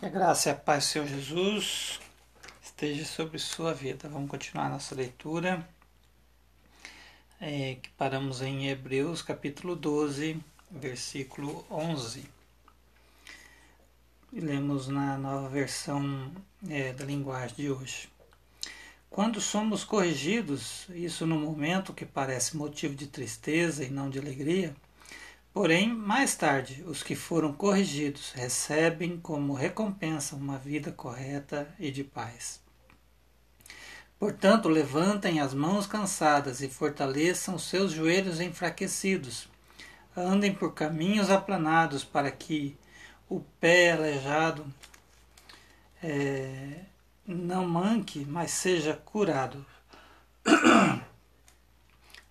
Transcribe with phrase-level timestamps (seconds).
[0.00, 2.00] Que a graça e a paz do Senhor Jesus
[2.62, 4.08] esteja sobre sua vida.
[4.08, 5.68] Vamos continuar nossa leitura,
[7.38, 10.40] é, que paramos em Hebreus capítulo 12,
[10.70, 12.24] versículo 11.
[14.32, 16.32] E lemos na nova versão
[16.66, 18.08] é, da linguagem de hoje.
[19.10, 24.74] Quando somos corrigidos, isso no momento que parece motivo de tristeza e não de alegria,
[25.52, 32.04] Porém, mais tarde, os que foram corrigidos recebem como recompensa uma vida correta e de
[32.04, 32.60] paz.
[34.16, 39.48] Portanto, levantem as mãos cansadas e fortaleçam seus joelhos enfraquecidos.
[40.16, 42.76] Andem por caminhos aplanados para que
[43.28, 44.64] o pé aleijado
[46.02, 46.84] é,
[47.26, 49.66] não manque, mas seja curado.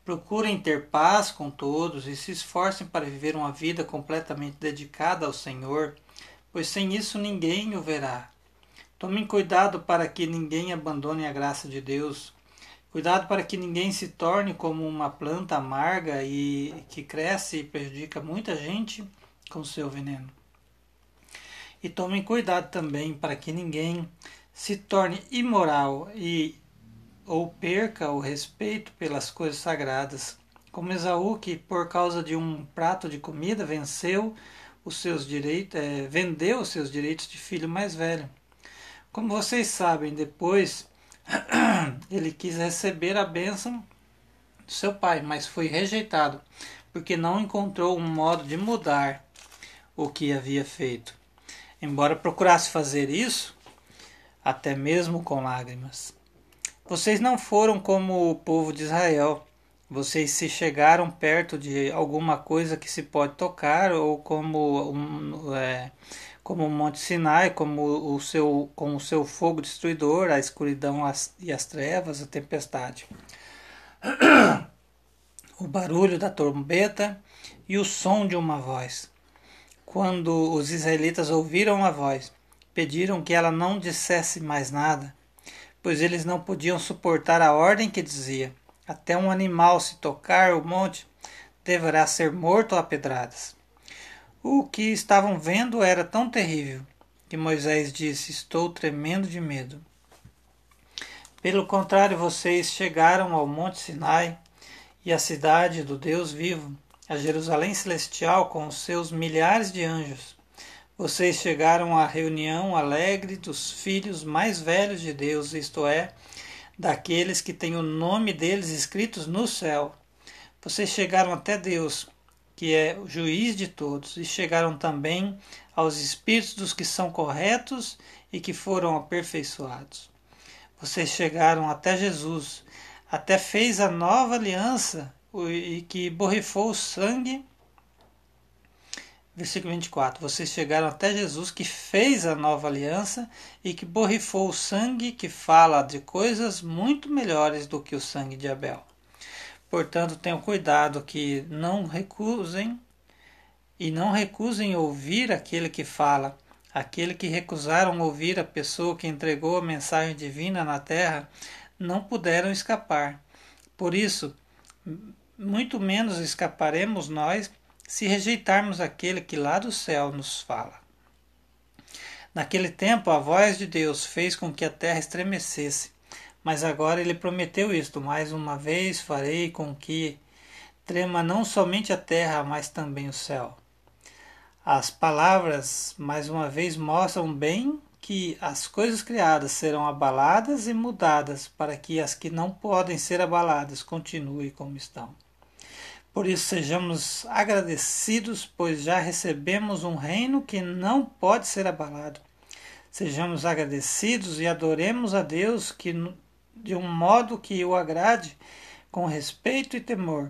[0.10, 5.32] Procurem ter paz com todos e se esforcem para viver uma vida completamente dedicada ao
[5.32, 5.94] Senhor,
[6.52, 8.32] pois sem isso ninguém o verá.
[8.98, 12.34] Tomem cuidado para que ninguém abandone a graça de Deus.
[12.92, 18.20] Cuidado para que ninguém se torne como uma planta amarga e que cresce e prejudica
[18.20, 19.08] muita gente
[19.48, 20.28] com seu veneno.
[21.84, 24.10] E tomem cuidado também para que ninguém
[24.52, 26.59] se torne imoral e
[27.30, 30.36] ou perca o respeito pelas coisas sagradas,
[30.72, 34.34] como Esaú que por causa de um prato de comida venceu
[34.84, 38.28] os seus direitos, é, vendeu os seus direitos de filho mais velho.
[39.12, 40.90] Como vocês sabem, depois
[42.10, 43.86] ele quis receber a bênção
[44.66, 46.42] do seu pai, mas foi rejeitado,
[46.92, 49.24] porque não encontrou um modo de mudar
[49.96, 51.14] o que havia feito.
[51.80, 53.56] Embora procurasse fazer isso,
[54.44, 56.18] até mesmo com lágrimas.
[56.90, 59.46] Vocês não foram como o povo de Israel.
[59.88, 65.92] Vocês se chegaram perto de alguma coisa que se pode tocar, ou como, um, é,
[66.44, 71.32] como o Monte Sinai, como o seu, com o seu fogo destruidor, a escuridão as,
[71.40, 73.06] e as trevas, a tempestade.
[75.60, 77.22] o barulho da trombeta
[77.68, 79.12] e o som de uma voz.
[79.86, 82.34] Quando os israelitas ouviram a voz,
[82.74, 85.14] pediram que ela não dissesse mais nada
[85.90, 88.54] pois eles não podiam suportar a ordem que dizia:
[88.88, 91.08] Até um animal se tocar o monte,
[91.64, 93.56] deverá ser morto a pedradas.
[94.44, 96.86] O que estavam vendo era tão terrível
[97.28, 99.84] que Moisés disse: Estou tremendo de medo.
[101.42, 104.38] Pelo contrário, vocês chegaram ao Monte Sinai
[105.04, 106.78] e à cidade do Deus vivo,
[107.08, 110.39] a Jerusalém celestial com os seus milhares de anjos.
[111.00, 116.12] Vocês chegaram à reunião alegre dos filhos mais velhos de Deus, isto é,
[116.78, 119.96] daqueles que têm o nome deles escritos no céu.
[120.62, 122.10] Vocês chegaram até Deus,
[122.54, 125.40] que é o juiz de todos, e chegaram também
[125.74, 127.98] aos espíritos dos que são corretos
[128.30, 130.10] e que foram aperfeiçoados.
[130.82, 132.62] Vocês chegaram até Jesus,
[133.10, 135.16] até fez a nova aliança
[135.50, 137.46] e que borrifou o sangue
[139.40, 143.30] Versículo 24: Vocês chegaram até Jesus que fez a nova aliança
[143.64, 148.36] e que borrifou o sangue que fala de coisas muito melhores do que o sangue
[148.36, 148.86] de Abel.
[149.70, 152.78] Portanto, tenham cuidado que não recusem
[153.80, 156.38] e não recusem ouvir aquele que fala.
[156.74, 161.30] Aquele que recusaram ouvir a pessoa que entregou a mensagem divina na terra
[161.80, 163.24] não puderam escapar.
[163.78, 164.36] Por isso,
[165.38, 167.50] muito menos escaparemos nós
[167.90, 170.80] se rejeitarmos aquele que lá do céu nos fala.
[172.36, 175.92] Naquele tempo, a voz de Deus fez com que a terra estremecesse,
[176.44, 180.20] mas agora ele prometeu isto: mais uma vez farei com que
[180.86, 183.58] trema não somente a terra, mas também o céu.
[184.64, 191.48] As palavras, mais uma vez, mostram bem que as coisas criadas serão abaladas e mudadas
[191.48, 195.16] para que as que não podem ser abaladas continuem como estão.
[196.20, 202.20] Por isso, sejamos agradecidos, pois já recebemos um reino que não pode ser abalado.
[202.92, 205.94] Sejamos agradecidos e adoremos a Deus que,
[206.54, 208.38] de um modo que o agrade,
[208.92, 210.30] com respeito e temor.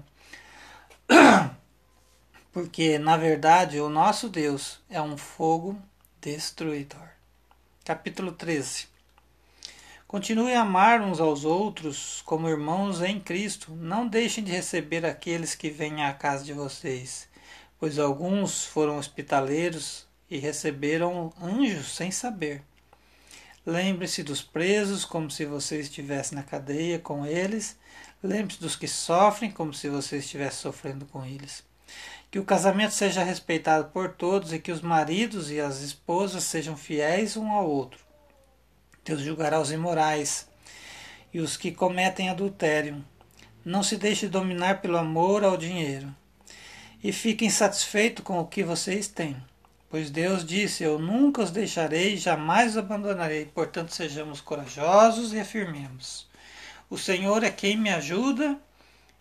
[2.53, 5.75] Porque, na verdade, o nosso Deus é um fogo
[6.21, 7.09] destruidor.
[7.83, 8.98] Capítulo 13
[10.09, 13.75] Continue a amar uns aos outros como irmãos em Cristo.
[13.75, 17.29] Não deixem de receber aqueles que vêm à casa de vocês,
[17.79, 22.63] pois alguns foram hospitaleiros e receberam anjos sem saber.
[23.63, 27.77] Lembre-se dos presos como se você estivesse na cadeia com eles.
[28.23, 31.63] Lembre-se dos que sofrem como se você estivesse sofrendo com eles.
[32.31, 36.75] Que o casamento seja respeitado por todos e que os maridos e as esposas sejam
[36.75, 38.08] fiéis um ao outro.
[39.09, 40.47] Deus julgará os imorais
[41.33, 43.03] e os que cometem adultério.
[43.65, 46.15] Não se deixe dominar pelo amor ao dinheiro.
[47.03, 49.35] E fiquem satisfeitos com o que vocês têm.
[49.89, 53.45] Pois Deus disse: Eu nunca os deixarei, jamais os abandonarei.
[53.45, 56.27] Portanto, sejamos corajosos e afirmemos.
[56.87, 58.59] O Senhor é quem me ajuda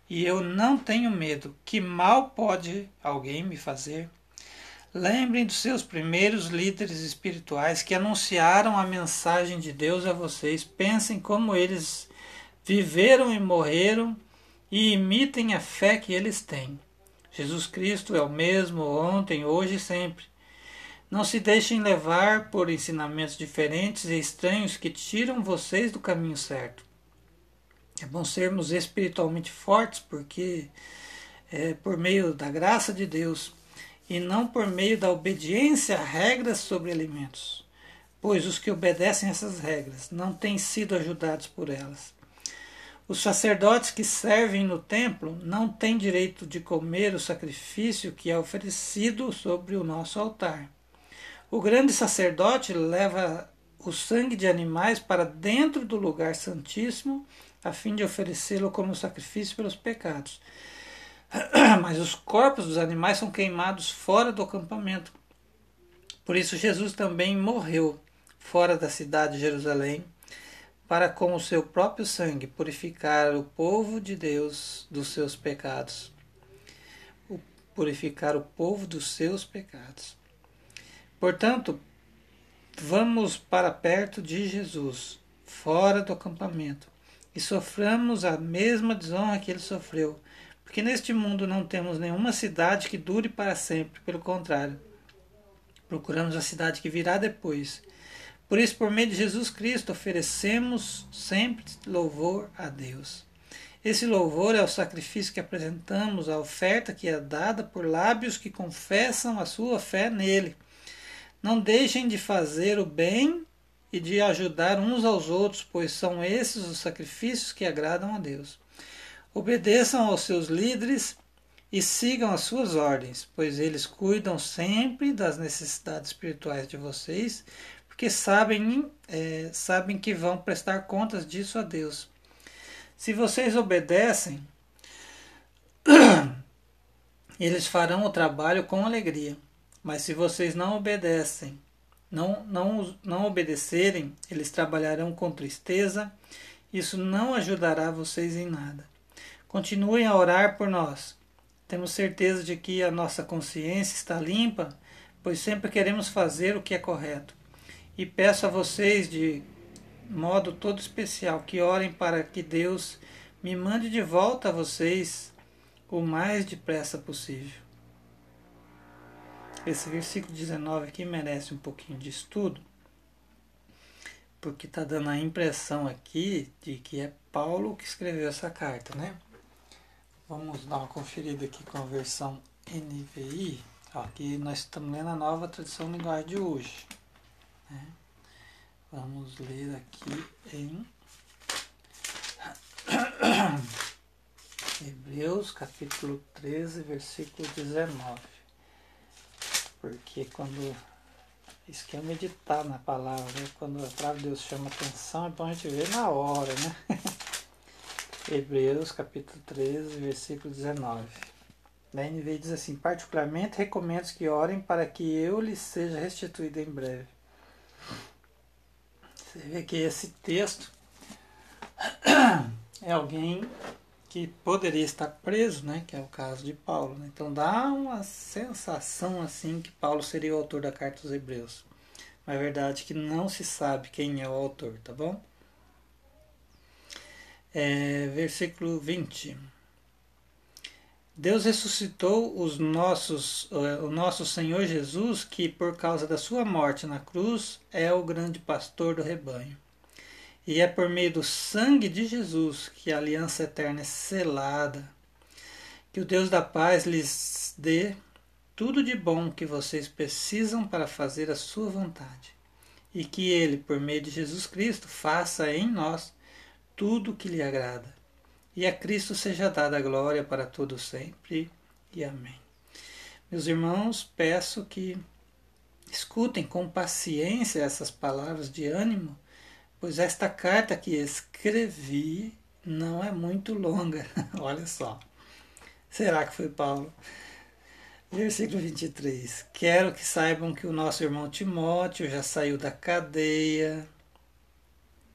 [0.06, 1.56] e eu não tenho medo.
[1.64, 4.10] Que mal pode alguém me fazer?
[4.94, 10.64] Lembrem dos seus primeiros líderes espirituais que anunciaram a mensagem de Deus a vocês.
[10.64, 12.08] Pensem como eles
[12.64, 14.16] viveram e morreram
[14.70, 16.80] e imitem a fé que eles têm.
[17.30, 20.24] Jesus Cristo é o mesmo ontem, hoje e sempre.
[21.10, 26.82] Não se deixem levar por ensinamentos diferentes e estranhos que tiram vocês do caminho certo.
[28.00, 30.68] É bom sermos espiritualmente fortes, porque
[31.52, 33.52] é por meio da graça de Deus
[34.08, 37.64] e não por meio da obediência a regras sobre alimentos,
[38.20, 42.14] pois os que obedecem essas regras não têm sido ajudados por elas.
[43.06, 48.38] Os sacerdotes que servem no templo não têm direito de comer o sacrifício que é
[48.38, 50.70] oferecido sobre o nosso altar.
[51.50, 57.26] O grande sacerdote leva o sangue de animais para dentro do lugar santíssimo
[57.64, 60.40] a fim de oferecê-lo como sacrifício pelos pecados.
[61.82, 65.12] Mas os corpos dos animais são queimados fora do acampamento.
[66.24, 67.98] Por isso, Jesus também morreu
[68.38, 70.04] fora da cidade de Jerusalém,
[70.86, 76.12] para com o seu próprio sangue purificar o povo de Deus dos seus pecados.
[77.74, 80.16] Purificar o povo dos seus pecados.
[81.20, 81.78] Portanto,
[82.80, 86.88] vamos para perto de Jesus, fora do acampamento,
[87.34, 90.18] e soframos a mesma desonra que ele sofreu,
[90.68, 94.78] porque neste mundo não temos nenhuma cidade que dure para sempre, pelo contrário,
[95.88, 97.82] procuramos a cidade que virá depois.
[98.46, 103.24] Por isso, por meio de Jesus Cristo, oferecemos sempre louvor a Deus.
[103.82, 108.50] Esse louvor é o sacrifício que apresentamos, a oferta que é dada por lábios que
[108.50, 110.54] confessam a sua fé nele.
[111.42, 113.42] Não deixem de fazer o bem
[113.90, 118.58] e de ajudar uns aos outros, pois são esses os sacrifícios que agradam a Deus.
[119.38, 121.16] Obedeçam aos seus líderes
[121.70, 127.44] e sigam as suas ordens, pois eles cuidam sempre das necessidades espirituais de vocês,
[127.86, 132.10] porque sabem, é, sabem que vão prestar contas disso a Deus.
[132.96, 134.44] Se vocês obedecem,
[137.38, 139.36] eles farão o trabalho com alegria.
[139.84, 141.56] Mas se vocês não obedecem,
[142.10, 146.12] não, não, não obedecerem, eles trabalharão com tristeza.
[146.72, 148.97] Isso não ajudará vocês em nada.
[149.48, 151.16] Continuem a orar por nós.
[151.66, 154.78] Temos certeza de que a nossa consciência está limpa,
[155.22, 157.34] pois sempre queremos fazer o que é correto.
[157.96, 159.42] E peço a vocês, de
[160.10, 162.98] modo todo especial, que orem para que Deus
[163.42, 165.32] me mande de volta a vocês
[165.88, 167.58] o mais depressa possível.
[169.66, 172.60] Esse versículo 19 aqui merece um pouquinho de estudo,
[174.42, 179.16] porque está dando a impressão aqui de que é Paulo que escreveu essa carta, né?
[180.28, 182.38] Vamos dar uma conferida aqui com a versão
[182.70, 183.64] NVI.
[183.94, 186.86] Aqui nós estamos lendo a nova tradução linguagem de hoje.
[187.70, 187.86] Né?
[188.92, 190.86] Vamos ler aqui em
[194.86, 198.20] Hebreus capítulo 13, versículo 19.
[199.80, 200.76] Porque quando.
[201.66, 203.48] Isso que é meditar na palavra, né?
[203.58, 206.98] quando a palavra de Deus chama atenção, é bom a gente ver na hora, né?
[208.30, 211.02] Hebreus capítulo 13, versículo 19.
[211.92, 216.66] Da NV diz assim: Particularmente recomendo que orem para que eu lhes seja restituído em
[216.66, 217.06] breve.
[219.14, 220.70] Você vê que esse texto
[222.82, 223.48] é alguém
[224.10, 226.98] que poderia estar preso, né, que é o caso de Paulo.
[226.98, 227.10] Né?
[227.12, 231.64] Então dá uma sensação assim que Paulo seria o autor da carta aos Hebreus.
[232.26, 235.18] Mas é verdade que não se sabe quem é o autor, tá bom?
[237.54, 239.36] É, versículo 20.
[241.20, 247.00] Deus ressuscitou os nossos, o nosso Senhor Jesus, que por causa da sua morte na
[247.00, 249.56] cruz é o grande pastor do rebanho.
[250.46, 254.88] E é por meio do sangue de Jesus que a aliança eterna é selada.
[255.92, 257.96] Que o Deus da paz lhes dê
[258.54, 262.32] tudo de bom que vocês precisam para fazer a sua vontade.
[262.94, 266.14] E que Ele, por meio de Jesus Cristo, faça em nós
[266.78, 267.92] tudo o que lhe agrada.
[268.54, 271.50] E a Cristo seja dada a glória para todos sempre.
[271.92, 272.40] E amém.
[273.30, 274.96] Meus irmãos, peço que
[275.90, 279.18] escutem com paciência essas palavras de ânimo,
[279.80, 282.32] pois esta carta que escrevi
[282.64, 284.06] não é muito longa.
[284.38, 285.00] Olha só.
[285.90, 286.92] Será que foi Paulo?
[288.10, 289.46] Versículo 23.
[289.52, 293.84] Quero que saibam que o nosso irmão Timóteo já saiu da cadeia.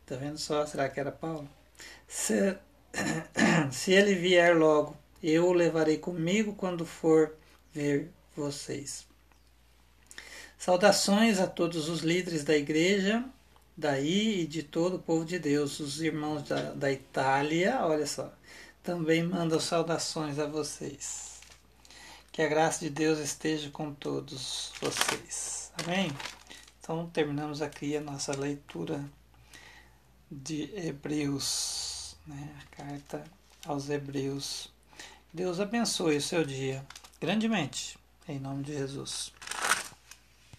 [0.05, 0.65] Tá vendo só?
[0.65, 1.49] Será que era Paulo?
[2.07, 2.57] Se,
[3.71, 7.33] se ele vier logo, eu o levarei comigo quando for
[7.73, 9.07] ver vocês.
[10.57, 13.23] Saudações a todos os líderes da igreja,
[13.75, 15.79] daí e de todo o povo de Deus.
[15.79, 18.33] Os irmãos da, da Itália, olha só,
[18.83, 21.41] também mandam saudações a vocês.
[22.31, 25.71] Que a graça de Deus esteja com todos vocês.
[25.83, 26.11] Amém?
[26.79, 29.03] Então terminamos aqui a nossa leitura
[30.33, 32.49] de Hebreus, né?
[32.61, 33.23] a carta
[33.65, 34.71] aos Hebreus.
[35.33, 36.85] Deus abençoe o seu dia
[37.19, 37.97] grandemente,
[38.27, 39.31] em nome de Jesus.